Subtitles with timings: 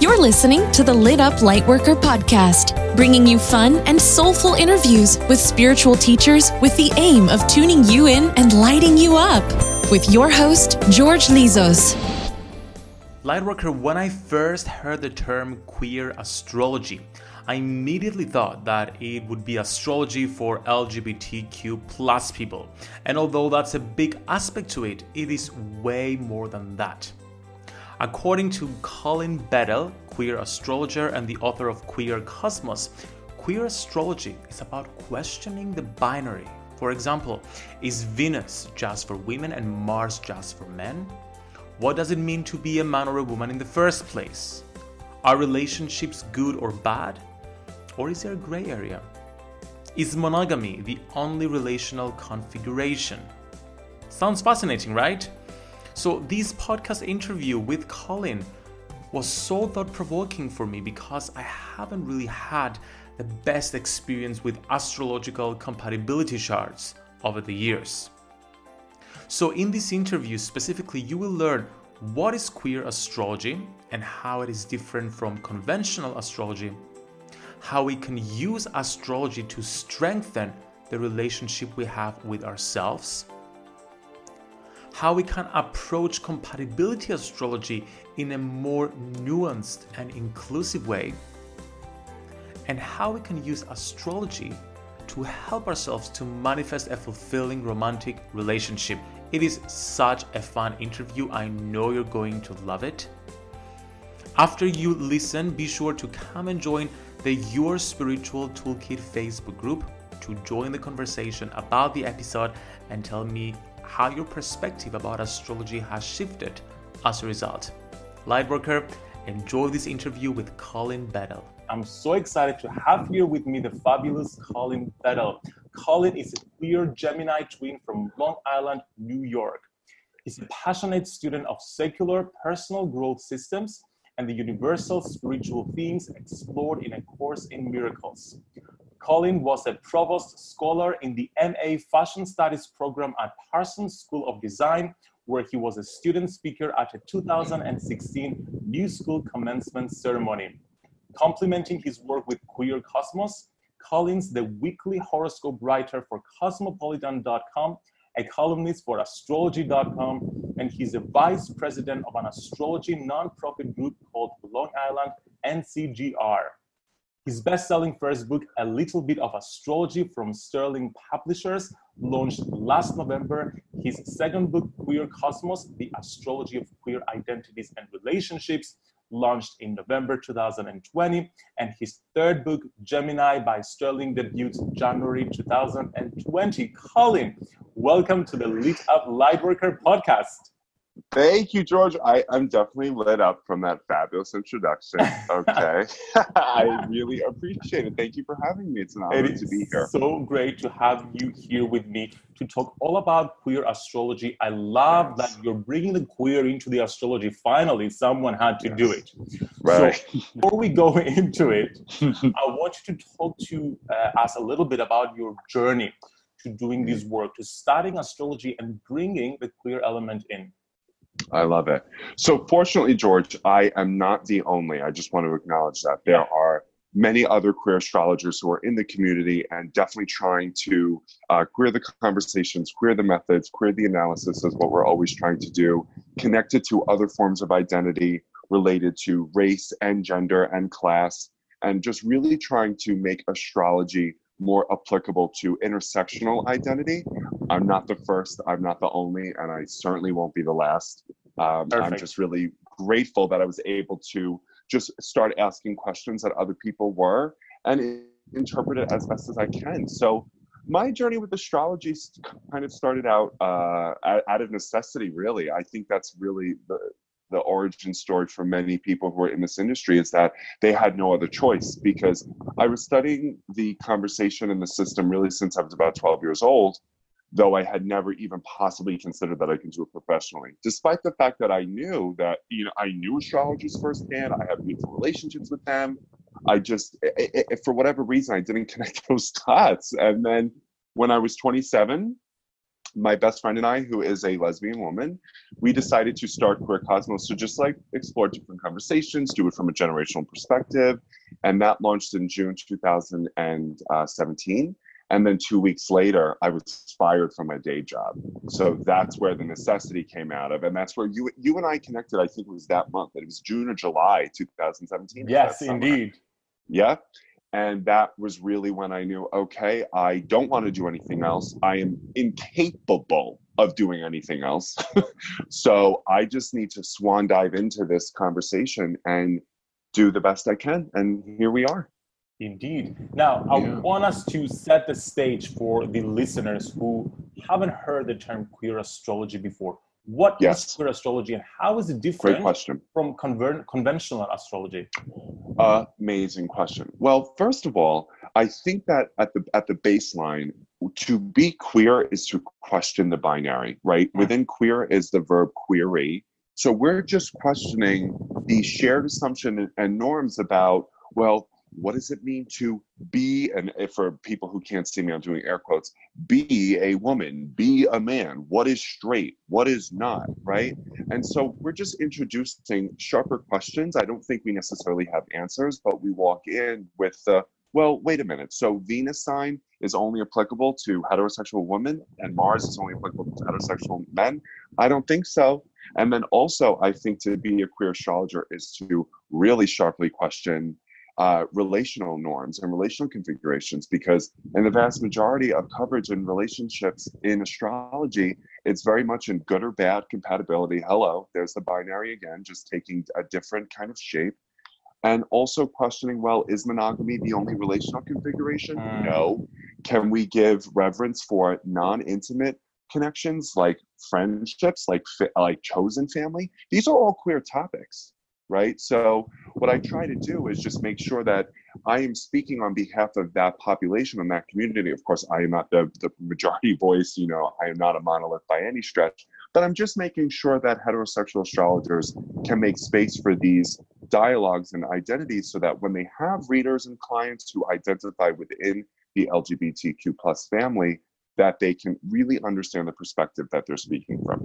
[0.00, 5.40] You're listening to the Lit Up Lightworker podcast, bringing you fun and soulful interviews with
[5.40, 9.42] spiritual teachers with the aim of tuning you in and lighting you up.
[9.90, 11.96] With your host, George Lizos.
[13.24, 17.00] Lightworker, when I first heard the term queer astrology,
[17.48, 22.68] I immediately thought that it would be astrology for LGBTQ plus people.
[23.04, 25.50] And although that's a big aspect to it, it is
[25.82, 27.10] way more than that.
[28.00, 32.90] According to Colin Bedell, queer astrologer and the author of Queer Cosmos,
[33.36, 36.46] queer astrology is about questioning the binary.
[36.76, 37.42] For example,
[37.82, 41.08] is Venus just for women and Mars just for men?
[41.78, 44.62] What does it mean to be a man or a woman in the first place?
[45.24, 47.18] Are relationships good or bad?
[47.96, 49.02] Or is there a gray area?
[49.96, 53.18] Is monogamy the only relational configuration?
[54.08, 55.28] Sounds fascinating, right?
[55.98, 58.44] So, this podcast interview with Colin
[59.10, 62.78] was so thought provoking for me because I haven't really had
[63.16, 66.94] the best experience with astrological compatibility charts
[67.24, 68.10] over the years.
[69.26, 71.66] So, in this interview specifically, you will learn
[72.14, 76.70] what is queer astrology and how it is different from conventional astrology,
[77.58, 80.52] how we can use astrology to strengthen
[80.90, 83.24] the relationship we have with ourselves
[84.98, 87.86] how we can approach compatibility astrology
[88.16, 88.88] in a more
[89.22, 91.14] nuanced and inclusive way,
[92.66, 94.52] and how we can use astrology
[95.06, 98.98] to help ourselves to manifest a fulfilling romantic relationship.
[99.30, 101.30] It is such a fun interview.
[101.30, 103.08] I know you're going to love it.
[104.36, 106.88] After you listen, be sure to come and join
[107.22, 109.84] the Your Spiritual Toolkit Facebook group
[110.22, 112.50] to join the conversation about the episode
[112.90, 113.54] and tell me
[113.88, 116.60] how your perspective about astrology has shifted
[117.04, 117.72] as a result.
[118.26, 118.88] Lightworker,
[119.26, 121.44] enjoy this interview with Colin Bedell.
[121.70, 125.40] I'm so excited to have here with me the fabulous Colin Bedell.
[125.76, 129.62] Colin is a queer Gemini twin from Long Island, New York.
[130.24, 133.80] He's a passionate student of secular personal growth systems
[134.18, 138.36] and the universal spiritual themes explored in a course in miracles.
[139.08, 144.38] Colin was a provost scholar in the MA Fashion Studies program at Parsons School of
[144.42, 144.94] Design,
[145.24, 150.60] where he was a student speaker at a 2016 New School commencement ceremony.
[151.14, 153.48] Complementing his work with Queer Cosmos,
[153.82, 157.78] Colin's the weekly horoscope writer for Cosmopolitan.com,
[158.18, 164.32] a columnist for Astrology.com, and he's a vice president of an astrology nonprofit group called
[164.42, 165.12] Long Island
[165.46, 166.57] NCGR.
[167.28, 171.70] His best-selling first book, A Little Bit of Astrology from Sterling Publishers,
[172.00, 173.54] launched last November.
[173.82, 178.76] His second book, Queer Cosmos, The Astrology of Queer Identities and Relationships,
[179.10, 181.30] launched in November 2020.
[181.58, 186.68] And his third book, Gemini by Sterling, debuts January 2020.
[186.68, 187.36] Colin,
[187.74, 190.38] welcome to the Lit Up Lightworker podcast.
[191.12, 191.96] Thank you, George.
[192.04, 195.00] I, I'm definitely lit up from that fabulous introduction.
[195.30, 195.84] Okay.
[196.36, 197.94] I really appreciate it.
[197.96, 198.80] Thank you for having me.
[198.80, 199.86] It's an honor to be here.
[199.90, 204.36] So great to have you here with me to talk all about queer astrology.
[204.40, 205.34] I love yes.
[205.34, 207.30] that you're bringing the queer into the astrology.
[207.30, 208.78] Finally, someone had to yes.
[208.78, 209.10] do it.
[209.62, 209.94] Right.
[209.96, 214.40] So before we go into it, I want you to talk to uh, us a
[214.40, 215.92] little bit about your journey
[216.42, 220.52] to doing this work, to studying astrology and bringing the queer element in.
[221.32, 221.84] I love it.
[222.16, 224.80] So, fortunately, George, I am not the only.
[224.80, 228.74] I just want to acknowledge that there are many other queer astrologers who are in
[228.74, 233.84] the community and definitely trying to uh, queer the conversations, queer the methods, queer the
[233.84, 235.86] analysis is what we're always trying to do,
[236.18, 241.30] connected to other forms of identity related to race and gender and class,
[241.62, 247.04] and just really trying to make astrology more applicable to intersectional identity.
[247.50, 251.04] I'm not the first, I'm not the only, and I certainly won't be the last.
[251.38, 254.40] Um, I'm just really grateful that I was able to
[254.70, 258.02] just start asking questions that other people were and
[258.34, 259.88] interpret it as best as I can.
[259.88, 260.26] So
[260.66, 261.94] my journey with astrology
[262.52, 265.50] kind of started out uh, out of necessity, really.
[265.50, 266.78] I think that's really the,
[267.30, 270.96] the origin story for many people who are in this industry is that they had
[270.96, 272.28] no other choice because
[272.58, 276.42] I was studying the conversation in the system really since I was about 12 years
[276.42, 276.78] old,
[277.32, 280.50] though I had never even possibly considered that I can do it professionally.
[280.62, 284.64] Despite the fact that I knew that, you know, I knew astrologers firsthand, I have
[284.64, 285.98] beautiful relationships with them.
[286.46, 289.92] I just, it, it, for whatever reason, I didn't connect those dots.
[289.92, 290.52] And then
[290.94, 292.16] when I was 27,
[292.94, 295.18] my best friend and I, who is a lesbian woman,
[295.60, 299.68] we decided to start Queer Cosmos to just like explore different conversations, do it from
[299.68, 301.00] a generational perspective.
[301.44, 304.76] And that launched in June 2017.
[305.10, 308.14] And then two weeks later, I was fired from my day job.
[308.50, 310.64] So that's where the necessity came out of.
[310.64, 313.12] And that's where you you and I connected, I think it was that month.
[313.14, 315.26] It was June or July 2017.
[315.28, 316.12] Yes, indeed.
[316.68, 316.96] Yeah.
[317.52, 321.56] And that was really when I knew, okay, I don't want to do anything else.
[321.62, 324.76] I am incapable of doing anything else.
[325.48, 329.40] so I just need to swan dive into this conversation and
[329.94, 330.90] do the best I can.
[330.92, 331.88] And here we are.
[332.40, 332.96] Indeed.
[333.14, 333.80] Now, I yeah.
[333.80, 337.10] want us to set the stage for the listeners who
[337.48, 339.78] haven't heard the term queer astrology before.
[340.08, 340.66] What yes.
[340.66, 342.42] is queer astrology and how is it different
[342.94, 344.88] from conver- conventional astrology?
[345.58, 346.90] Uh, amazing question.
[346.98, 350.52] Well, first of all, I think that at the at the baseline,
[351.00, 354.08] to be queer is to question the binary, right?
[354.08, 354.18] Mm-hmm.
[354.18, 356.24] Within queer is the verb query.
[356.54, 362.46] So we're just questioning the shared assumption and norms about, well, what does it mean
[362.50, 365.92] to be and for people who can't see me i'm doing air quotes
[366.26, 368.44] be a woman be a man.
[368.48, 369.36] What is straight?
[369.48, 370.76] What is not right?
[371.10, 373.96] And so we're just introducing sharper questions.
[373.96, 378.20] I don't think we necessarily have answers but we walk in with the well wait
[378.20, 378.52] a minute.
[378.52, 383.44] So venus sign is only applicable to heterosexual women and mars is only applicable to
[383.44, 384.40] heterosexual men?
[384.78, 385.64] I don't think so.
[385.96, 390.76] And then also i think to be a queer astrologer is to really sharply question
[391.18, 397.08] uh, relational norms and relational configurations because in the vast majority of coverage and relationships
[397.24, 400.80] in astrology it's very much in good or bad compatibility.
[400.86, 404.34] Hello there's the binary again just taking a different kind of shape.
[405.04, 408.76] And also questioning well is monogamy the only relational configuration?
[408.76, 409.04] Mm.
[409.04, 409.48] no.
[409.84, 412.60] Can we give reverence for non-intimate
[412.92, 415.02] connections like friendships like
[415.36, 416.50] like chosen family?
[416.70, 418.12] These are all queer topics
[418.48, 418.80] right?
[418.80, 421.48] So what I try to do is just make sure that
[421.86, 424.90] I am speaking on behalf of that population and that community.
[424.90, 428.00] Of course, I am not the, the majority voice, you know, I am not a
[428.00, 433.16] monolith by any stretch, but I'm just making sure that heterosexual astrologers can make space
[433.16, 438.30] for these dialogues and identities so that when they have readers and clients who identify
[438.30, 441.00] within the LGBTQ plus family,
[441.36, 444.40] that they can really understand the perspective that they're speaking from.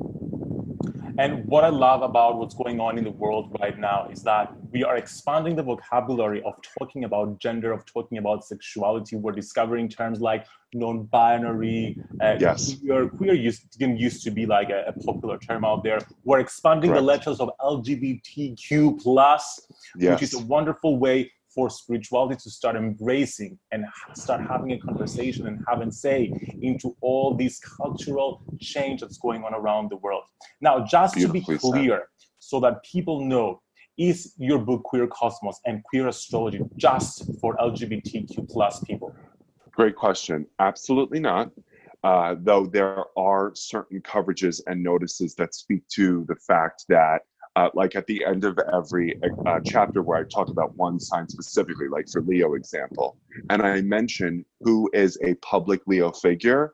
[1.17, 4.51] And what I love about what's going on in the world right now is that
[4.71, 9.15] we are expanding the vocabulary of talking about gender, of talking about sexuality.
[9.15, 11.97] We're discovering terms like non-binary.
[12.21, 12.75] Uh, yes.
[12.79, 15.99] Queer, queer used, didn't used to be like a, a, popular term out there.
[16.23, 17.01] We're expanding Correct.
[17.01, 19.67] the letters of LGBTQ plus,
[19.97, 20.13] yes.
[20.13, 25.47] which is a wonderful way for spirituality to start embracing and start having a conversation
[25.47, 26.31] and having say
[26.61, 30.23] into all this cultural change that's going on around the world.
[30.61, 32.07] Now, just to be clear,
[32.39, 33.61] so that people know,
[33.97, 39.15] is your book Queer Cosmos and Queer Astrology just for LGBTQ plus people?
[39.71, 40.45] Great question.
[40.59, 41.51] Absolutely not.
[42.03, 47.21] Uh, though there are certain coverages and notices that speak to the fact that
[47.55, 51.27] uh, like at the end of every uh, chapter where I talk about one sign
[51.29, 53.17] specifically, like for Leo example,
[53.49, 56.73] and I mention who is a public Leo figure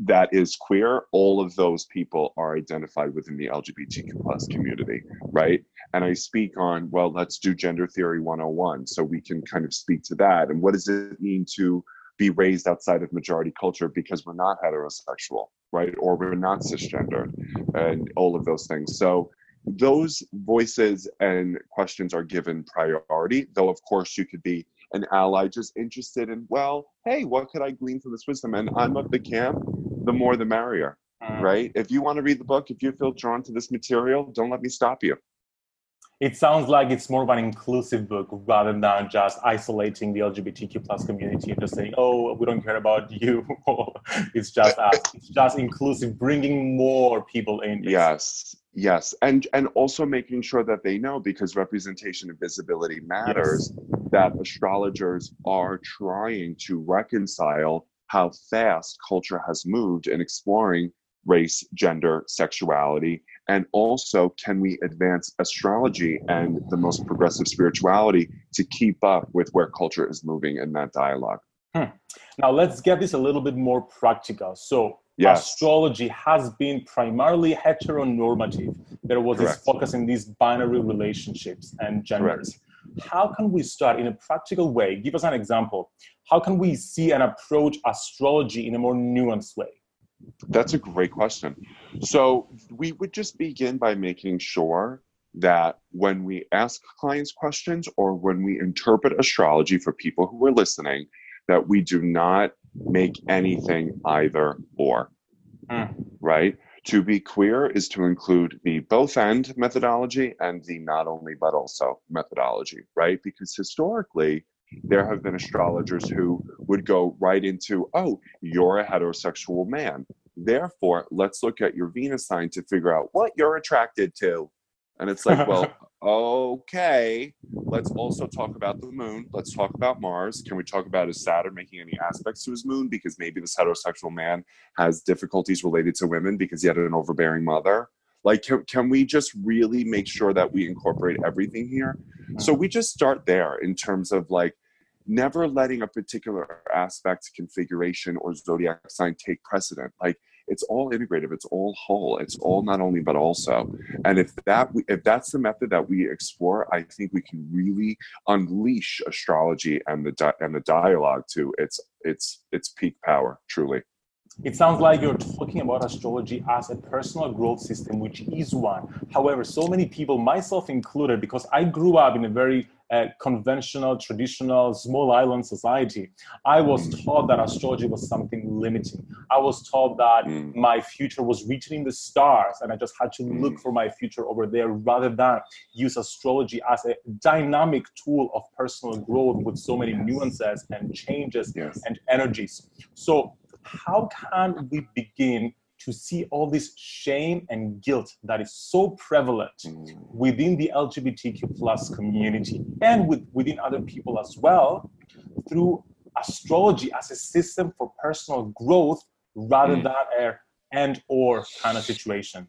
[0.00, 5.62] that is queer, all of those people are identified within the LGBTQ plus community, right?
[5.94, 8.86] And I speak on, well, let's do gender theory 101.
[8.86, 10.50] So we can kind of speak to that.
[10.50, 11.84] And what does it mean to
[12.18, 15.94] be raised outside of majority culture because we're not heterosexual, right?
[15.98, 17.32] Or we're not cisgender
[17.74, 18.98] and all of those things.
[18.98, 19.30] So
[19.66, 25.48] those voices and questions are given priority, though, of course, you could be an ally
[25.48, 28.54] just interested in, well, hey, what could I glean from this wisdom?
[28.54, 29.58] And I'm of the camp,
[30.04, 31.40] the more the merrier, mm.
[31.40, 31.72] right?
[31.74, 34.50] If you want to read the book, if you feel drawn to this material, don't
[34.50, 35.16] let me stop you.
[36.18, 40.86] It sounds like it's more of an inclusive book rather than just isolating the LGBTQ
[40.86, 43.46] plus community and just saying, "Oh, we don't care about you."
[44.34, 45.00] it's just us.
[45.14, 47.82] It's just inclusive, bringing more people in.
[47.82, 53.72] Yes, Yes, and and also making sure that they know because representation and visibility matters.
[53.74, 53.98] Yes.
[54.12, 60.92] That astrologers are trying to reconcile how fast culture has moved in exploring
[61.24, 68.64] race, gender, sexuality, and also can we advance astrology and the most progressive spirituality to
[68.64, 71.40] keep up with where culture is moving in that dialogue.
[71.74, 71.84] Hmm.
[72.38, 74.56] Now let's get this a little bit more practical.
[74.56, 75.46] So yes.
[75.46, 78.76] astrology has been primarily heteronormative.
[79.04, 79.58] There was Correct.
[79.58, 82.50] this focus in these binary relationships and genders.
[82.50, 82.62] Correct.
[83.10, 84.96] How can we start in a practical way?
[84.96, 85.90] Give us an example.
[86.30, 89.68] How can we see and approach astrology in a more nuanced way?
[90.48, 91.56] That's a great question.
[92.00, 95.02] So, we would just begin by making sure
[95.34, 100.52] that when we ask clients questions or when we interpret astrology for people who are
[100.52, 101.06] listening,
[101.48, 105.10] that we do not make anything either or.
[105.70, 105.94] Mm.
[106.20, 106.56] Right?
[106.86, 111.52] To be queer is to include the both end methodology and the not only but
[111.52, 113.18] also methodology, right?
[113.24, 114.46] Because historically,
[114.82, 120.06] there have been astrologers who would go right into, oh, you're a heterosexual man.
[120.36, 124.50] Therefore, let's look at your Venus sign to figure out what you're attracted to.
[124.98, 129.26] And it's like, well, okay, let's also talk about the moon.
[129.32, 130.42] Let's talk about Mars.
[130.46, 132.88] Can we talk about is Saturn making any aspects to his moon?
[132.88, 134.44] Because maybe this heterosexual man
[134.76, 137.88] has difficulties related to women because he had an overbearing mother.
[138.24, 141.98] Like, can, can we just really make sure that we incorporate everything here?
[142.38, 144.54] So we just start there in terms of like
[145.06, 149.92] never letting a particular aspect, configuration, or zodiac sign take precedent.
[150.02, 150.18] Like,
[150.48, 153.70] it's all integrative it's all whole it's all not only but also
[154.04, 157.98] and if that if that's the method that we explore i think we can really
[158.28, 163.82] unleash astrology and the and the dialogue to its its its peak power truly
[164.44, 168.86] it sounds like you're talking about astrology as a personal growth system, which is one.
[169.12, 173.96] However, so many people, myself included, because I grew up in a very a conventional,
[173.96, 176.08] traditional, small island society.
[176.44, 177.04] I was Mm.
[177.04, 179.04] taught that astrology was something limiting.
[179.28, 180.54] I was taught that Mm.
[180.54, 183.60] my future was written in the stars and I just had to look Mm.
[183.60, 185.40] for my future over there rather than
[185.72, 191.52] use astrology as a dynamic tool of personal growth with so many nuances and changes
[191.56, 191.82] Yes.
[191.86, 192.70] and energies.
[192.94, 193.32] So,
[193.66, 199.50] how can we begin to see all this shame and guilt that is so prevalent
[199.64, 200.14] Mm.
[200.14, 204.90] within the LGBTQ plus community and with, within other people as well
[205.48, 205.84] through
[206.18, 209.02] astrology as a system for personal growth
[209.34, 209.82] rather Mm.
[209.84, 209.94] than
[210.26, 210.38] a
[210.72, 212.48] and or kind of situation?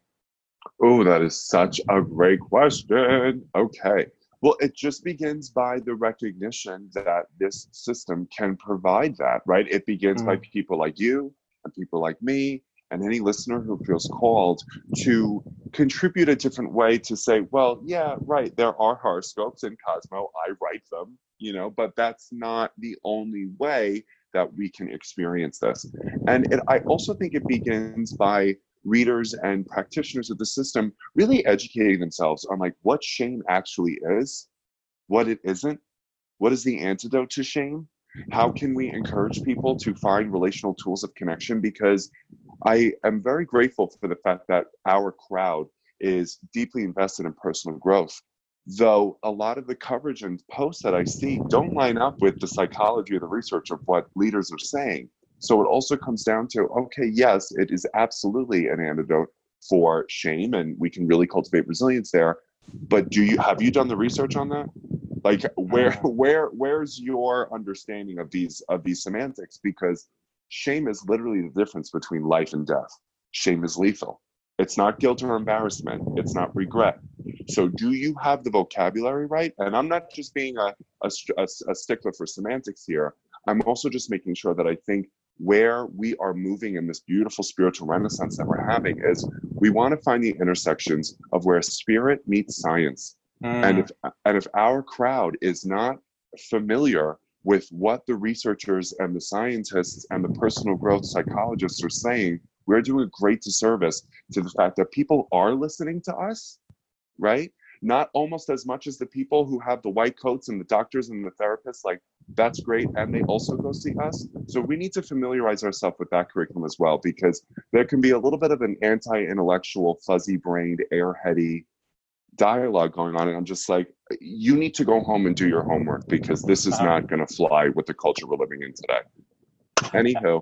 [0.82, 3.48] Oh, that is such a great question.
[3.56, 4.08] Okay.
[4.42, 9.68] Well, it just begins by the recognition that this system can provide that, right?
[9.70, 10.52] It begins by mm-hmm.
[10.54, 14.62] people like you and people like me and any listener who feels called
[14.98, 20.30] to contribute a different way to say, well, yeah, right, there are horoscopes in Cosmo,
[20.48, 25.60] I write them, you know, but that's not the only way that we can experience
[25.60, 25.86] this.
[26.28, 28.56] And it, I also think it begins by
[28.88, 34.48] readers and practitioners of the system really educating themselves on like what shame actually is,
[35.08, 35.80] what it isn't,
[36.38, 37.88] what is the antidote to shame,
[38.30, 42.10] how can we encourage people to find relational tools of connection because
[42.66, 45.68] I am very grateful for the fact that our crowd
[46.00, 48.20] is deeply invested in personal growth.
[48.66, 52.40] Though a lot of the coverage and posts that I see don't line up with
[52.40, 55.10] the psychology or the research of what leaders are saying.
[55.40, 59.30] So it also comes down to okay, yes, it is absolutely an antidote
[59.68, 62.38] for shame, and we can really cultivate resilience there.
[62.90, 64.68] But do you have you done the research on that?
[65.24, 69.60] Like where where where's your understanding of these of these semantics?
[69.64, 70.08] Because
[70.50, 72.92] shame is literally the difference between life and death.
[73.32, 74.22] Shame is lethal.
[74.60, 76.18] It's not guilt or embarrassment.
[76.18, 77.00] It's not regret.
[77.50, 79.54] So, do you have the vocabulary right?
[79.60, 83.14] And I'm not just being a, a, a, a stickler for semantics here.
[83.48, 85.08] I'm also just making sure that I think
[85.40, 89.92] where we are moving in this beautiful spiritual renaissance that we're having is we want
[89.92, 93.18] to find the intersections of where spirit meets science.
[93.44, 93.84] And mm.
[93.84, 93.92] if
[94.26, 95.98] and if our crowd is not
[96.50, 102.40] familiar with what the researchers and the scientists and the personal growth psychologists are saying,
[102.66, 106.60] we're doing a great disservice to the fact that people are listening to us,
[107.18, 107.52] right?
[107.82, 111.10] Not almost as much as the people who have the white coats and the doctors
[111.10, 112.02] and the therapists, like
[112.36, 112.88] that's great.
[112.96, 114.28] And they also go see us.
[114.48, 118.12] So we need to familiarize ourselves with that curriculum as well, because there can be
[118.12, 121.66] a little bit of an anti intellectual, fuzzy brained, airheady
[122.36, 123.28] dialogue going on.
[123.28, 123.88] And I'm just like,
[124.20, 126.86] you need to go home and do your homework because this is uh-huh.
[126.86, 129.02] not going to fly with the culture we're living in today.
[129.98, 130.42] Anywho.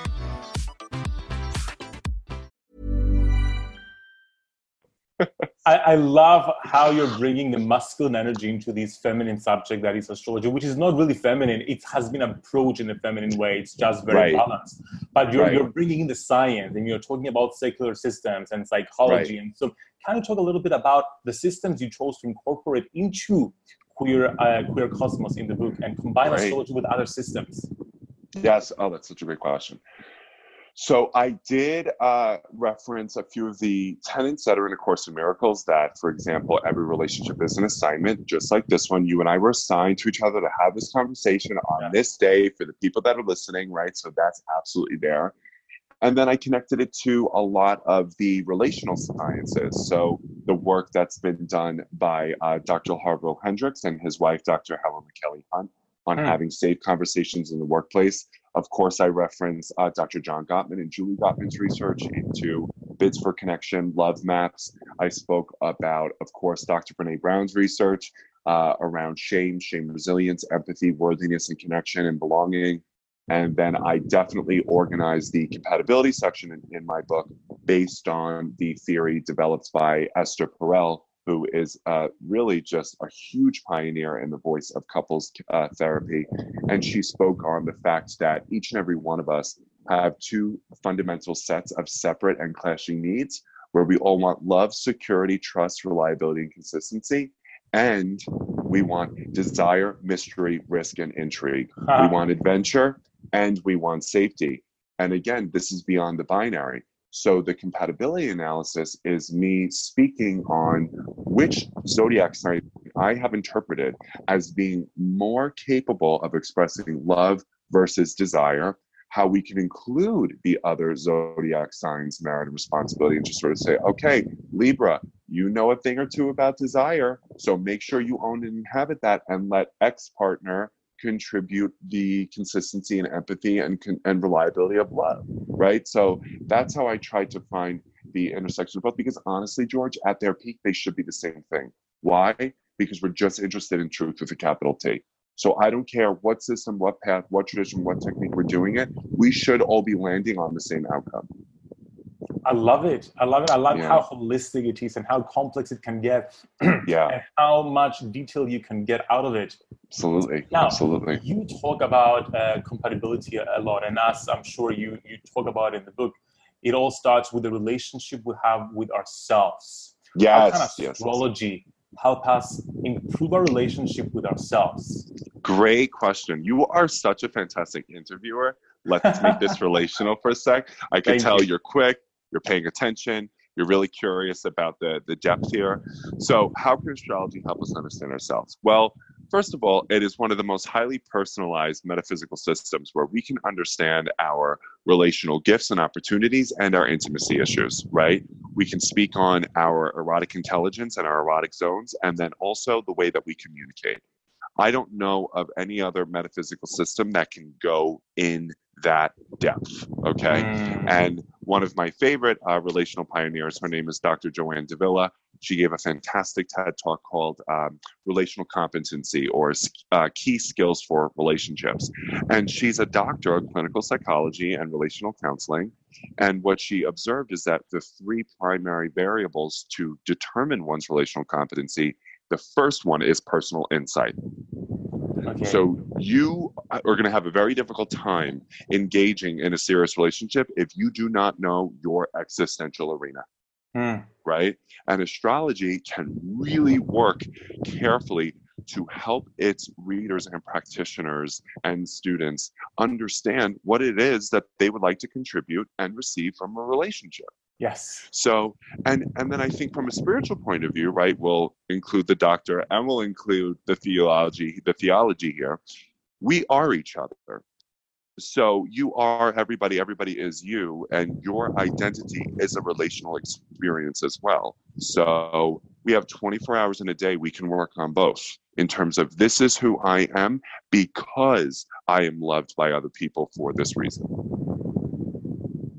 [5.65, 10.09] I, I love how you're bringing the masculine energy into this feminine subject that is
[10.09, 11.61] astrology, which is not really feminine.
[11.67, 13.59] It has been approached in a feminine way.
[13.59, 14.35] It's just very Right.
[14.35, 14.81] balanced.
[15.13, 15.53] But you're, Right.
[15.53, 19.37] you're bringing in the science and you're talking about secular systems and psychology.
[19.37, 22.85] And so, kind of talk a little bit about the systems you chose to incorporate
[22.95, 23.53] into
[23.93, 26.39] queer uh, queer cosmos in the book and combine Right.
[26.39, 27.69] astrology with other systems.
[28.41, 28.71] Yes.
[28.79, 29.79] Oh, that's such a great question.
[30.73, 35.07] So I did uh, reference a few of the tenets that are in A Course
[35.07, 35.65] in Miracles.
[35.65, 39.05] That, for example, every relationship is an assignment, just like this one.
[39.05, 42.49] You and I were assigned to each other to have this conversation on this day
[42.49, 43.95] for the people that are listening, right?
[43.95, 45.33] So that's absolutely there.
[46.01, 49.77] And then I connected it to a lot of the relational sciences.
[49.77, 52.95] So the work that's been done by uh, Dr.
[52.97, 54.79] Harville Hendrix and his wife, Dr.
[54.83, 55.69] Helen LaKelly Hunt,
[56.07, 56.25] on Hmm.
[56.25, 58.27] having safe conversations in the workplace.
[58.53, 60.19] Of course, I reference uh, Dr.
[60.19, 64.75] John Gottman and Julie Gottman's research into bids for connection, love maps.
[64.99, 66.93] I spoke about, of course, Dr.
[66.95, 68.11] Brene Brown's research
[68.45, 72.81] uh, around shame, shame resilience, empathy, worthiness, and connection and belonging.
[73.29, 77.29] And then I definitely organized the compatibility section in, in my book
[77.63, 83.63] based on the theory developed by Esther Perel who is uh, really just a huge
[83.63, 86.25] pioneer in the voice of couples uh, therapy.
[86.69, 90.59] And she spoke on the fact that each and every one of us have two
[90.83, 96.41] fundamental sets of separate and clashing needs where we all want love, security, trust, reliability,
[96.41, 97.31] and consistency.
[97.73, 98.19] And
[98.63, 101.69] we want desire, mystery, risk, and intrigue.
[101.77, 102.99] We want adventure
[103.31, 104.63] and we want safety.
[104.99, 106.83] And again, this is beyond the binary.
[107.11, 110.85] So the compatibility analysis is me speaking on
[111.17, 112.61] which zodiac sign
[112.97, 113.95] I have interpreted
[114.29, 118.77] as being more capable of expressing love versus desire,
[119.09, 123.59] how we can include the other zodiac signs, merit and responsibility, and just sort of
[123.59, 128.19] say, okay, Libra, you know a thing or two about desire, so make sure you
[128.23, 130.71] own and inhabit that and let X partner
[131.01, 135.23] contribute the consistency and empathy and, and reliability of love,
[135.57, 135.87] right?
[135.87, 137.81] So that's how I try to find
[138.13, 141.43] the intersection of both because honestly, George, at their peak, they should be the same
[141.51, 141.71] thing.
[142.01, 142.35] Why?
[142.77, 145.01] Because we're just interested in truth with a capital T.
[145.35, 148.89] So I don't care what system, what path, what tradition, what technique we're doing it,
[149.17, 151.27] we should all be landing on the same outcome.
[152.45, 153.11] I love it.
[153.19, 153.51] I love it.
[153.51, 153.87] I love yeah.
[153.87, 156.35] how holistic it is and how complex it can get.
[156.87, 157.09] yeah.
[157.09, 159.57] And how much detail you can get out of it.
[159.87, 160.45] Absolutely.
[160.51, 161.19] Now, Absolutely.
[161.21, 165.75] You talk about uh, compatibility a lot, and as I'm sure you you talk about
[165.75, 166.13] in the book,
[166.63, 169.95] it all starts with the relationship we have with ourselves.
[170.15, 170.53] Yes.
[170.53, 172.01] How can astrology yes.
[172.01, 175.11] help us improve our relationship with ourselves?
[175.41, 176.43] Great question.
[176.43, 178.57] You are such a fantastic interviewer.
[178.85, 180.69] Let's make this relational for a sec.
[180.91, 181.47] I can Thank tell you.
[181.47, 181.97] you're quick,
[182.31, 185.81] you're paying attention, you're really curious about the, the depth here.
[186.19, 188.57] So, how can astrology help us understand ourselves?
[188.63, 188.95] Well,
[189.29, 193.21] first of all, it is one of the most highly personalized metaphysical systems where we
[193.21, 198.23] can understand our relational gifts and opportunities and our intimacy issues, right?
[198.55, 202.93] We can speak on our erotic intelligence and our erotic zones, and then also the
[202.93, 203.99] way that we communicate.
[204.59, 208.51] I don't know of any other metaphysical system that can go in
[208.83, 209.87] that depth.
[210.05, 210.43] Okay.
[210.43, 210.89] Mm.
[210.89, 214.29] And one of my favorite uh, relational pioneers, her name is Dr.
[214.29, 215.11] Joanne Davila.
[215.41, 219.53] She gave a fantastic TED talk called um, Relational Competency or
[219.91, 221.89] uh, Key Skills for Relationships.
[222.29, 225.71] And she's a doctor of clinical psychology and relational counseling.
[226.19, 231.97] And what she observed is that the three primary variables to determine one's relational competency
[232.31, 234.15] the first one is personal insight.
[235.27, 235.45] Okay.
[235.45, 238.41] So you are going to have a very difficult time
[238.71, 243.21] engaging in a serious relationship if you do not know your existential arena.
[243.75, 243.97] Hmm.
[244.25, 244.55] Right?
[244.87, 247.21] And astrology can really work
[247.65, 248.33] carefully
[248.67, 254.81] to help its readers and practitioners and students understand what it is that they would
[254.81, 257.27] like to contribute and receive from a relationship.
[257.59, 258.07] Yes.
[258.11, 262.07] So, and and then I think from a spiritual point of view, right, we'll include
[262.07, 265.59] the doctor and we'll include the theology, the theology here.
[266.21, 267.43] We are each other.
[268.19, 274.19] So you are everybody, everybody is you, and your identity is a relational experience as
[274.21, 274.55] well.
[274.77, 278.21] So we have 24 hours in a day we can work on both
[278.57, 283.31] in terms of this is who I am because I am loved by other people
[283.35, 284.05] for this reason.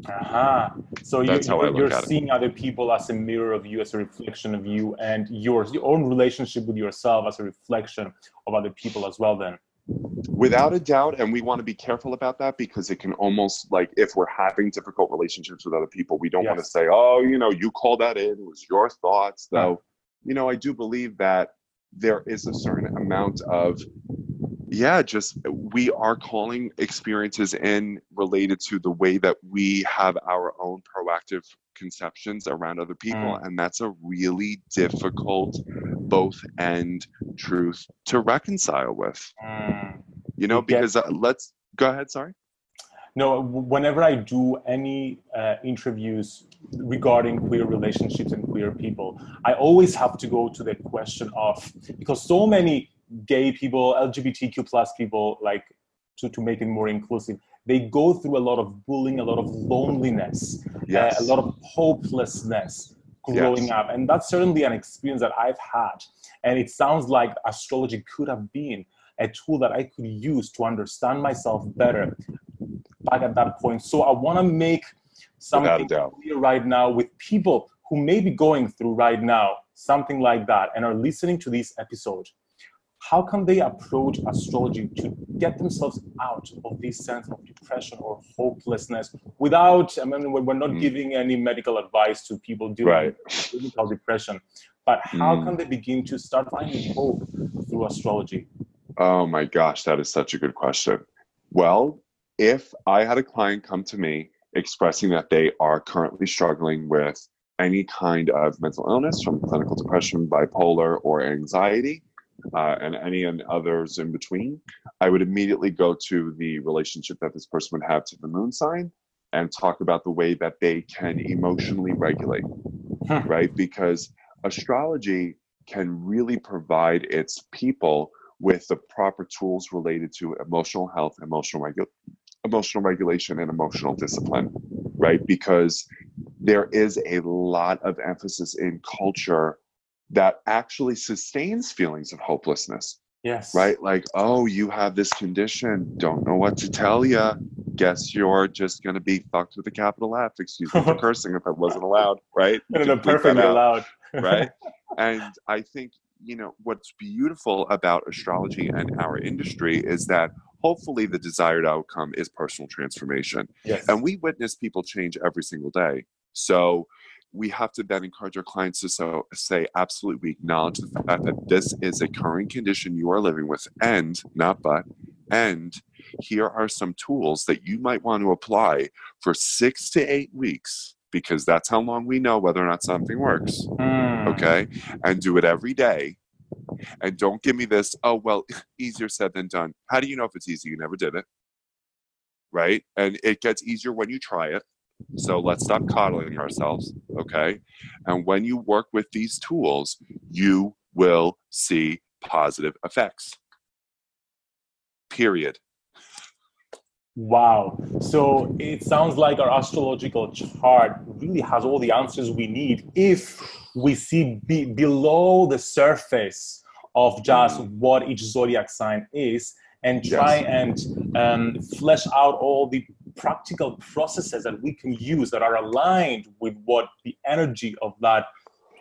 [0.09, 0.71] Uh-huh.
[1.03, 3.99] So That's you, you're, you're seeing other people as a mirror of you, as a
[3.99, 8.13] reflection of you, and yours, your own relationship with yourself as a reflection
[8.47, 9.37] of other people as well.
[9.37, 9.59] Then,
[10.29, 13.71] without a doubt, and we want to be careful about that because it can almost
[13.71, 16.51] like if we're having difficult relationships with other people, we don't yes.
[16.51, 18.31] want to say, "Oh, you know, you call that in.
[18.31, 19.83] It was your thoughts." Though,
[20.25, 21.51] you know, I do believe that
[21.93, 23.79] there is a certain amount of
[24.73, 30.55] yeah, just we are calling experiences in related to the way that we have our
[30.61, 31.43] own proactive
[31.77, 33.21] conceptions around other people.
[33.21, 33.47] Mm.
[33.47, 35.59] And that's a really difficult
[36.09, 37.07] both end
[37.37, 39.33] truth to reconcile with.
[39.45, 40.03] Mm.
[40.37, 42.33] You know, because uh, let's go ahead, sorry.
[43.15, 46.47] No, whenever I do any uh, interviews
[46.79, 51.71] regarding queer relationships and queer people, I always have to go to the question of
[51.99, 52.89] because so many
[53.27, 55.65] gay people, LGBTQ plus people, like
[56.19, 59.39] to, to make it more inclusive, they go through a lot of bullying, a lot
[59.39, 61.21] of loneliness, yes.
[61.21, 63.73] uh, a lot of hopelessness growing yes.
[63.73, 63.91] up.
[63.91, 66.03] And that's certainly an experience that I've had.
[66.43, 68.85] And it sounds like astrology could have been
[69.21, 72.17] a tool that I could use to understand myself better
[73.03, 73.83] back at that point.
[73.83, 74.85] So I want to make
[75.39, 80.47] something clear right now with people who may be going through right now something like
[80.47, 82.27] that and are listening to this episode
[83.11, 88.21] how can they approach astrology to get themselves out of this sense of depression or
[88.37, 90.81] hopelessness without i mean we're not mm.
[90.81, 93.17] giving any medical advice to people dealing right.
[93.25, 94.41] with clinical depression
[94.87, 95.45] but how mm.
[95.45, 97.23] can they begin to start finding hope
[97.69, 98.47] through astrology
[98.99, 100.99] oh my gosh that is such a good question
[101.51, 101.99] well
[102.39, 107.19] if i had a client come to me expressing that they are currently struggling with
[107.59, 112.03] any kind of mental illness from clinical depression bipolar or anxiety
[112.55, 114.61] uh, and any and others in between,
[115.01, 118.53] I would immediately go to the relationship that this person would have to the moon
[118.53, 118.91] sign
[119.33, 122.45] and talk about the way that they can emotionally regulate,
[123.09, 123.23] huh.
[123.27, 123.55] right?
[123.57, 124.13] Because
[124.45, 131.63] astrology can really provide its people with the proper tools related to emotional health, emotional
[131.63, 131.87] regu-
[132.45, 134.51] emotional regulation, and emotional discipline,
[134.99, 135.25] right?
[135.27, 135.87] Because
[136.41, 139.59] there is a lot of emphasis in culture
[140.13, 143.01] that actually sustains feelings of hopelessness.
[143.23, 143.55] Yes.
[143.55, 143.81] Right?
[143.83, 147.33] Like, oh, you have this condition, don't know what to tell you.
[147.77, 150.33] Guess you're just going to be fucked with a capital F.
[150.41, 152.61] Excuse me for cursing if I wasn't allowed, right?
[152.71, 153.85] No, no, perfectly allowed.
[154.15, 154.51] right?
[154.99, 161.07] And I think, you know, what's beautiful about astrology and our industry is that hopefully
[161.07, 163.49] the desired outcome is personal transformation.
[163.65, 163.89] Yes.
[163.89, 166.05] And we witness people change every single day.
[166.35, 166.87] So,
[167.33, 171.25] we have to then encourage our clients to so say absolutely we acknowledge the fact
[171.25, 174.85] that this is a current condition you are living with and not but
[175.31, 175.75] and
[176.21, 178.89] here are some tools that you might want to apply
[179.21, 183.19] for six to eight weeks because that's how long we know whether or not something
[183.19, 184.27] works mm.
[184.27, 184.67] okay?
[185.05, 186.17] And do it every day.
[187.01, 188.45] And don't give me this oh well
[188.79, 189.75] easier said than done.
[189.89, 190.71] How do you know if it's easy?
[190.71, 191.25] You never did it.
[192.51, 192.85] Right?
[192.97, 194.63] And it gets easier when you try it
[195.17, 197.61] so let's stop coddling ourselves, okay?
[198.07, 199.97] And when you work with these tools,
[200.31, 203.33] you will see positive effects.
[205.11, 205.59] Period.
[207.15, 207.79] Wow.
[208.01, 213.41] So it sounds like our astrological chart really has all the answers we need if
[213.75, 216.63] we see be- below the surface
[216.95, 217.69] of just mm.
[217.79, 220.87] what each zodiac sign is and try yes.
[220.87, 226.27] and um, flesh out all the practical processes that we can use that are aligned
[226.41, 228.27] with what the energy of that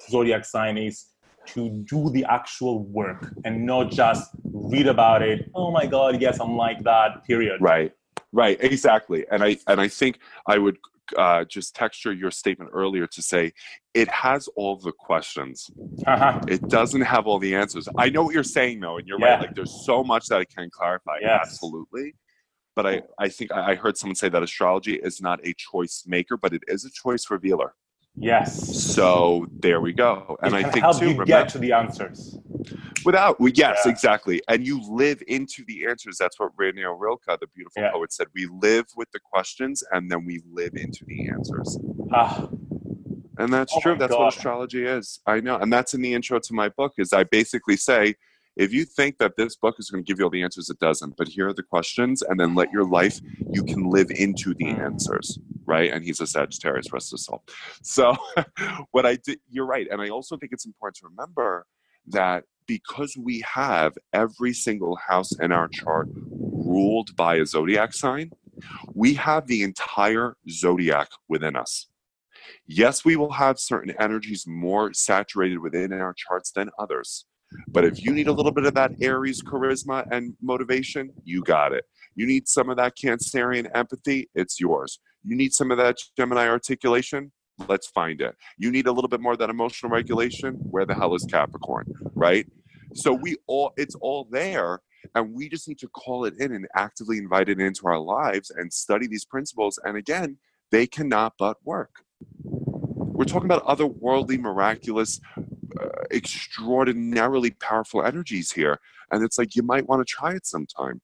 [0.09, 1.07] zodiac sign is
[1.45, 6.39] to do the actual work and not just read about it oh my god yes
[6.39, 7.93] i'm like that period right
[8.31, 10.77] right exactly and i and i think i would
[11.17, 13.51] uh, just texture your statement earlier to say
[13.93, 15.69] it has all the questions.
[16.07, 16.39] Uh-huh.
[16.47, 17.87] It doesn't have all the answers.
[17.97, 19.33] I know what you're saying though, and you're yeah.
[19.33, 19.41] right.
[19.41, 21.17] Like there's so much that it can clarify.
[21.21, 21.41] Yes.
[21.43, 22.13] Absolutely.
[22.75, 26.37] But I, I think I heard someone say that astrology is not a choice maker,
[26.37, 27.73] but it is a choice revealer.
[28.15, 28.93] Yes.
[28.93, 30.37] So there we go.
[30.41, 32.37] And I think help too, you remember, get to the answers.
[33.05, 33.91] Without, well, yes, yeah.
[33.91, 34.41] exactly.
[34.47, 36.17] And you live into the answers.
[36.17, 37.91] That's what Rainer Rilke, the beautiful yeah.
[37.91, 38.27] poet, said.
[38.35, 41.79] We live with the questions and then we live into the answers.
[42.13, 42.49] Ah.
[43.37, 43.95] And that's oh true.
[43.97, 44.19] That's God.
[44.19, 45.19] what astrology is.
[45.25, 45.57] I know.
[45.57, 48.15] And that's in the intro to my book is I basically say,
[48.55, 50.79] if you think that this book is going to give you all the answers, it
[50.79, 51.15] doesn't.
[51.17, 54.65] But here are the questions, and then let your life, you can live into the
[54.65, 54.79] mm.
[54.79, 55.91] answers, right?
[55.91, 57.43] And he's a Sagittarius, rest his soul.
[57.81, 58.15] So,
[58.91, 59.87] what I did, you're right.
[59.89, 61.65] And I also think it's important to remember
[62.07, 68.31] that because we have every single house in our chart ruled by a zodiac sign,
[68.93, 71.87] we have the entire zodiac within us.
[72.65, 77.25] Yes, we will have certain energies more saturated within our charts than others.
[77.67, 81.73] But if you need a little bit of that Aries charisma and motivation, you got
[81.73, 81.85] it.
[82.15, 84.99] You need some of that Cancerian empathy, it's yours.
[85.23, 87.31] You need some of that Gemini articulation,
[87.67, 88.35] let's find it.
[88.57, 91.85] You need a little bit more of that emotional regulation, where the hell is Capricorn,
[92.15, 92.45] right?
[92.93, 94.81] So we all, it's all there.
[95.15, 98.51] And we just need to call it in and actively invite it into our lives
[98.51, 99.79] and study these principles.
[99.83, 100.37] And again,
[100.69, 102.03] they cannot but work.
[102.43, 105.19] We're talking about otherworldly, miraculous,
[106.11, 108.79] extraordinarily powerful energies here.
[109.11, 111.01] And it's like you might want to try it sometime.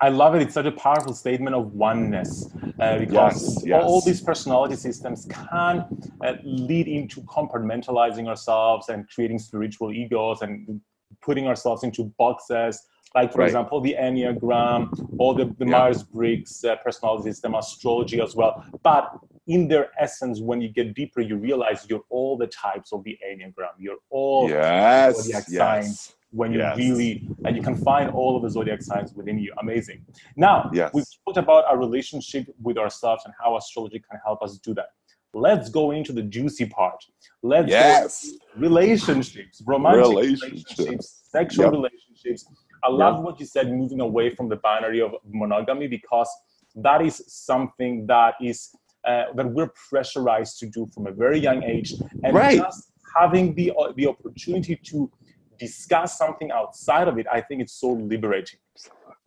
[0.00, 0.42] I love it.
[0.42, 3.82] It's such a powerful statement of oneness uh, because yes, yes.
[3.82, 5.86] All, all, these personality systems can
[6.22, 10.80] uh, lead into compartmentalizing ourselves and creating spiritual egos and
[11.22, 12.82] putting ourselves into boxes.
[13.14, 13.46] Like, for right.
[13.46, 15.70] example, the Enneagram or the, the yeah.
[15.70, 18.64] Myers Briggs uh, personality system, astrology as well.
[18.82, 23.04] But in their essence, when you get deeper, you realize you're all the types of
[23.04, 23.74] the Enneagram.
[23.78, 25.58] You're all yes, zodiac yes.
[25.58, 26.76] signs when you yes.
[26.76, 29.52] really and you can find all of the zodiac signs within you.
[29.60, 30.04] Amazing.
[30.36, 30.90] Now yes.
[30.92, 34.88] we've talked about our relationship with ourselves and how astrology can help us do that.
[35.36, 37.00] let's go into the juicy part.
[37.42, 38.32] Let's yes.
[38.56, 41.72] relationships, romantic relationships, relationships sexual Yep.
[41.72, 42.46] relationships.
[42.84, 46.30] I love what you said, moving away from the binary of monogamy, because
[46.76, 48.58] that is something that is
[49.06, 52.58] uh, that we're pressurized to do from a very young age, and Right.
[52.58, 55.10] just having the uh, the opportunity to
[55.58, 58.58] discuss something outside of it, I think it's so liberating.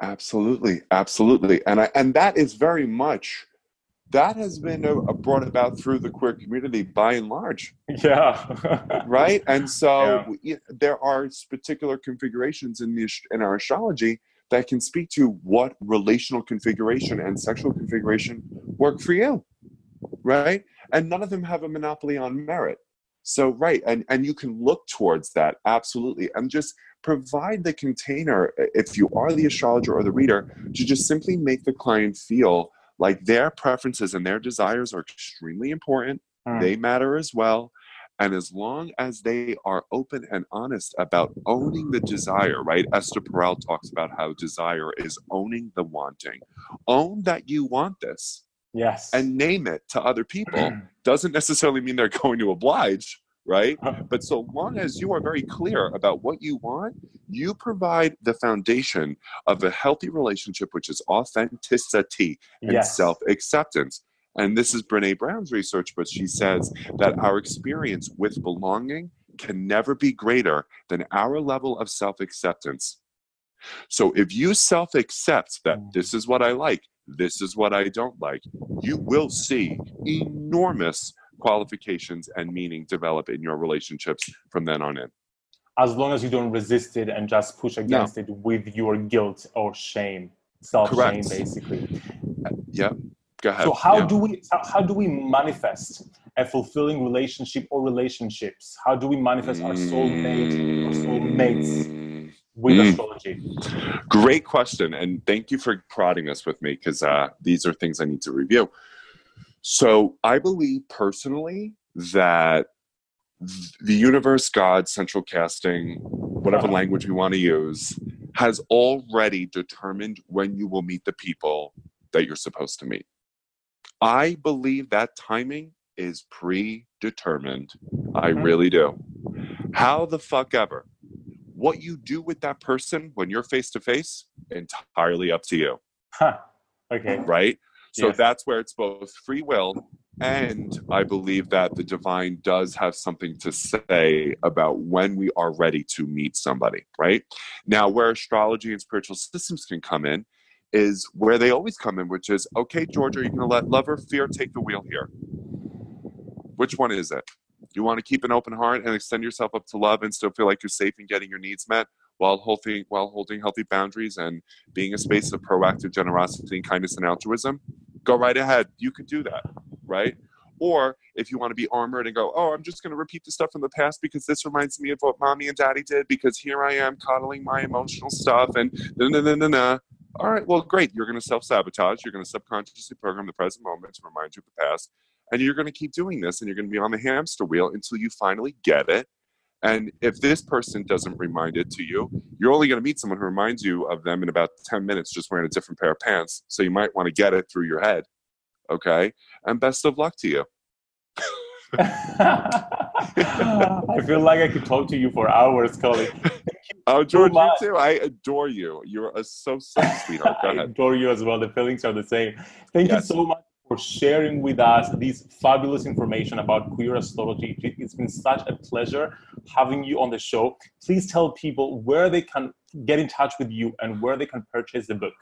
[0.02, 3.48] Absolutely, absolutely, and I, and that is very much
[4.12, 8.44] that has been uh, brought about through the queer community by and large, Yeah,
[9.06, 9.44] right?
[9.48, 10.56] And so Yeah.
[10.70, 16.42] there are particular configurations in the in our astrology that can speak to what relational
[16.42, 18.42] configuration and sexual configuration
[18.78, 19.44] work for you,
[20.24, 20.64] right?
[20.94, 22.78] And none of them have a monopoly on merit.
[23.24, 28.54] So right, and and you can look towards that absolutely, and just provide the container
[28.58, 32.16] uh, if you are the astrologer or the reader to just simply make the client
[32.16, 36.22] feel like their preferences and their desires are extremely important.
[36.48, 36.62] Mm.
[36.62, 37.72] they matter as well.
[38.20, 42.86] And as long as they are open and honest about owning the desire right?
[42.94, 46.40] Esther perel talks about how desire is owning the wanting.
[46.88, 50.72] Own that you want this yes, and name it to other people
[51.04, 54.04] doesn't necessarily mean they're going to oblige right uh-huh.
[54.10, 56.96] but so long as you are very clear about what you want,
[57.30, 59.16] you provide the foundation
[59.48, 64.04] of a healthy relationship, which is authenticity and yes, self acceptance.
[64.38, 69.68] And this is Brene Brown's research, but she says that our experience with belonging can
[69.68, 73.00] never be greater than our level of self acceptance.
[73.90, 75.92] So if you self accept that mm.
[75.94, 78.42] this is what I like, this is what I don't like,
[78.82, 85.10] you will see enormous qualifications and meaning develop in your relationships from then on in.
[85.80, 89.46] as long as you don't resist it and just push against it with your guilt
[89.54, 91.88] or shame, self shame, basically.
[92.72, 92.94] Yeah.
[93.44, 93.66] Go ahead.
[93.66, 94.08] So how Yeah.
[94.08, 94.42] do we
[94.74, 95.92] how, do we manifest
[96.36, 98.76] a fulfilling relationship or relationships?
[98.86, 102.90] How do we manifest our soulmate or soulmates Mm, with Mm.
[102.90, 103.34] astrology?
[104.10, 104.94] Great question.
[104.96, 108.24] And thank you for prodding this with me because uh, these are things I need
[108.24, 108.64] to review.
[109.62, 112.68] So I believe personally that
[113.40, 117.98] the universe, God, central casting, whatever language we want to use,
[118.36, 121.74] has already determined when you will meet the people
[122.14, 123.06] that you're supposed to meet.
[124.02, 127.74] I believe that timing is predetermined.
[128.16, 128.44] I Mhm.
[128.44, 128.98] really do.
[129.74, 130.88] How the fuck ever.
[131.54, 135.80] What you do with that person when you're face to face, entirely up to you
[136.14, 136.40] Huh.
[136.92, 137.18] Okay.
[137.20, 137.60] right?
[137.98, 138.18] So Yes.
[138.18, 143.38] that's where it's both free will and I believe that the divine does have something
[143.40, 147.24] to say about when we are ready to meet somebody, right?
[147.66, 150.26] Now, where astrology and spiritual systems can come in
[150.74, 153.70] is where they always come in, which is okay, George, are you're going to let
[153.70, 155.08] love or fear take the wheel here.
[156.56, 157.24] Which one is it?
[157.76, 160.32] You want to keep an open heart and extend yourself up to love and still
[160.32, 164.18] feel like you're safe in getting your needs met while holding while holding healthy boundaries
[164.18, 164.42] and
[164.74, 167.62] being a space of proactive generosity and kindness and altruism?
[168.08, 168.68] Go right ahead.
[168.78, 169.44] You could do that,
[169.86, 170.16] right?
[170.60, 173.26] Or if you want to be armored and go, oh, I'm just going to repeat
[173.26, 176.08] the stuff from the past because this reminds me of what mommy and daddy did
[176.08, 179.80] because here I am coddling my emotional stuff and na na na na na.
[180.16, 180.96] All right, well, great.
[180.96, 182.00] You're going to self sabotage.
[182.06, 184.90] You're going to subconsciously program the present moment to remind you of the past.
[185.34, 187.44] And you're going to keep doing this and you're going to be on the hamster
[187.44, 189.06] wheel until you finally get it.
[189.64, 193.18] And if this person doesn't remind it to you, you're only going to meet someone
[193.18, 196.00] who reminds you of them in about 10 minutes just wearing a different pair of
[196.00, 196.44] pants.
[196.48, 198.04] So you might want to get it through your head.
[198.70, 199.14] Okay.
[199.46, 200.46] And best of luck to you.
[201.80, 206.10] I feel like I could talk to you for hours, Colin.
[206.90, 207.76] Oh, George, you too.
[207.76, 208.82] I adore you.
[208.86, 210.38] You're a so, so sweetheart.
[210.42, 211.38] Go I adore you as well.
[211.38, 212.42] The feelings are the same.
[212.72, 213.10] Thank Yes.
[213.10, 217.58] you so much for sharing with us this fabulous information about queer astrology.
[217.64, 219.18] It- It's been such a pleasure
[219.56, 220.58] having you on the show.
[220.86, 222.54] Please tell people where they can
[222.86, 225.14] get in touch with you and where they can purchase the book.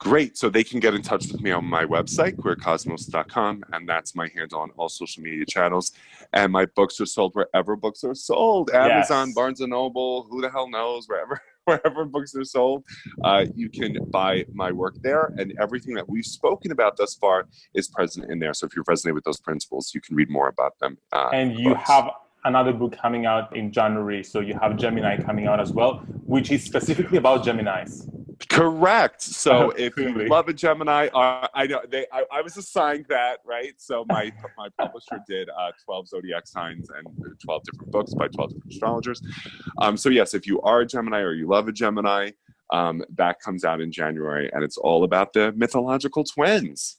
[0.00, 0.36] Great.
[0.36, 4.28] So they can get in touch with me on my website, queercosmos.com, and that's my
[4.34, 5.92] handle on all social media channels.
[6.32, 8.70] And my books are sold wherever books are sold.
[8.70, 9.34] Amazon, Yes.
[9.36, 12.84] Barnes and Noble, who the hell knows, wherever wherever books are sold.
[13.24, 17.46] Uh, you can buy my work there, and everything that we've spoken about thus far
[17.74, 18.54] is present in there.
[18.54, 20.98] So if you resonate with those principles, you can read more about them.
[21.12, 21.88] Uh, And you books.
[21.88, 22.10] have
[22.44, 24.24] another book coming out in January.
[24.24, 28.08] So you have Gemini coming out as well, which is specifically about Geminis.
[28.48, 29.22] Correct.
[29.22, 32.06] So Oh, if you love a Gemini, uh, I know they.
[32.12, 33.74] I, I was assigned that, right?
[33.78, 37.06] So my my publisher did uh, twelve zodiac signs and
[37.44, 39.20] twelve different books by twelve different astrologers.
[39.80, 42.30] Um, so yes, if you are a Gemini or you love a Gemini,
[42.72, 46.98] um, that comes out in January, and it's all about the mythological twins.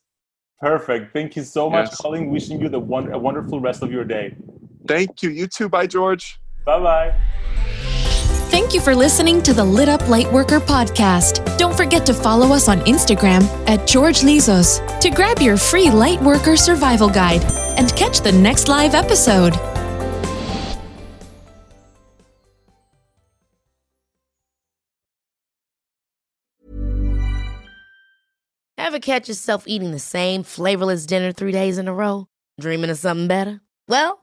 [0.60, 1.12] Perfect.
[1.12, 1.97] Thank you so much, Yes.
[1.97, 2.29] Colin.
[2.29, 4.36] Wishing you the one, a wonderful rest of your day.
[4.87, 5.29] Thank you.
[5.29, 5.67] You too.
[5.67, 6.39] Bye, George.
[6.65, 7.63] Bye bye.
[8.54, 11.58] Thank you for listening to the Lit Up Lightworker podcast.
[11.58, 16.56] Don't forget to follow us on Instagram at George Lizos to grab your free Lightworker
[16.56, 17.43] survival guide
[17.79, 19.56] and catch the next live episode.
[28.77, 32.27] Ever catch yourself eating the same flavorless dinner three days in a row?
[32.62, 33.62] Dreaming of something better?
[33.87, 34.23] Well,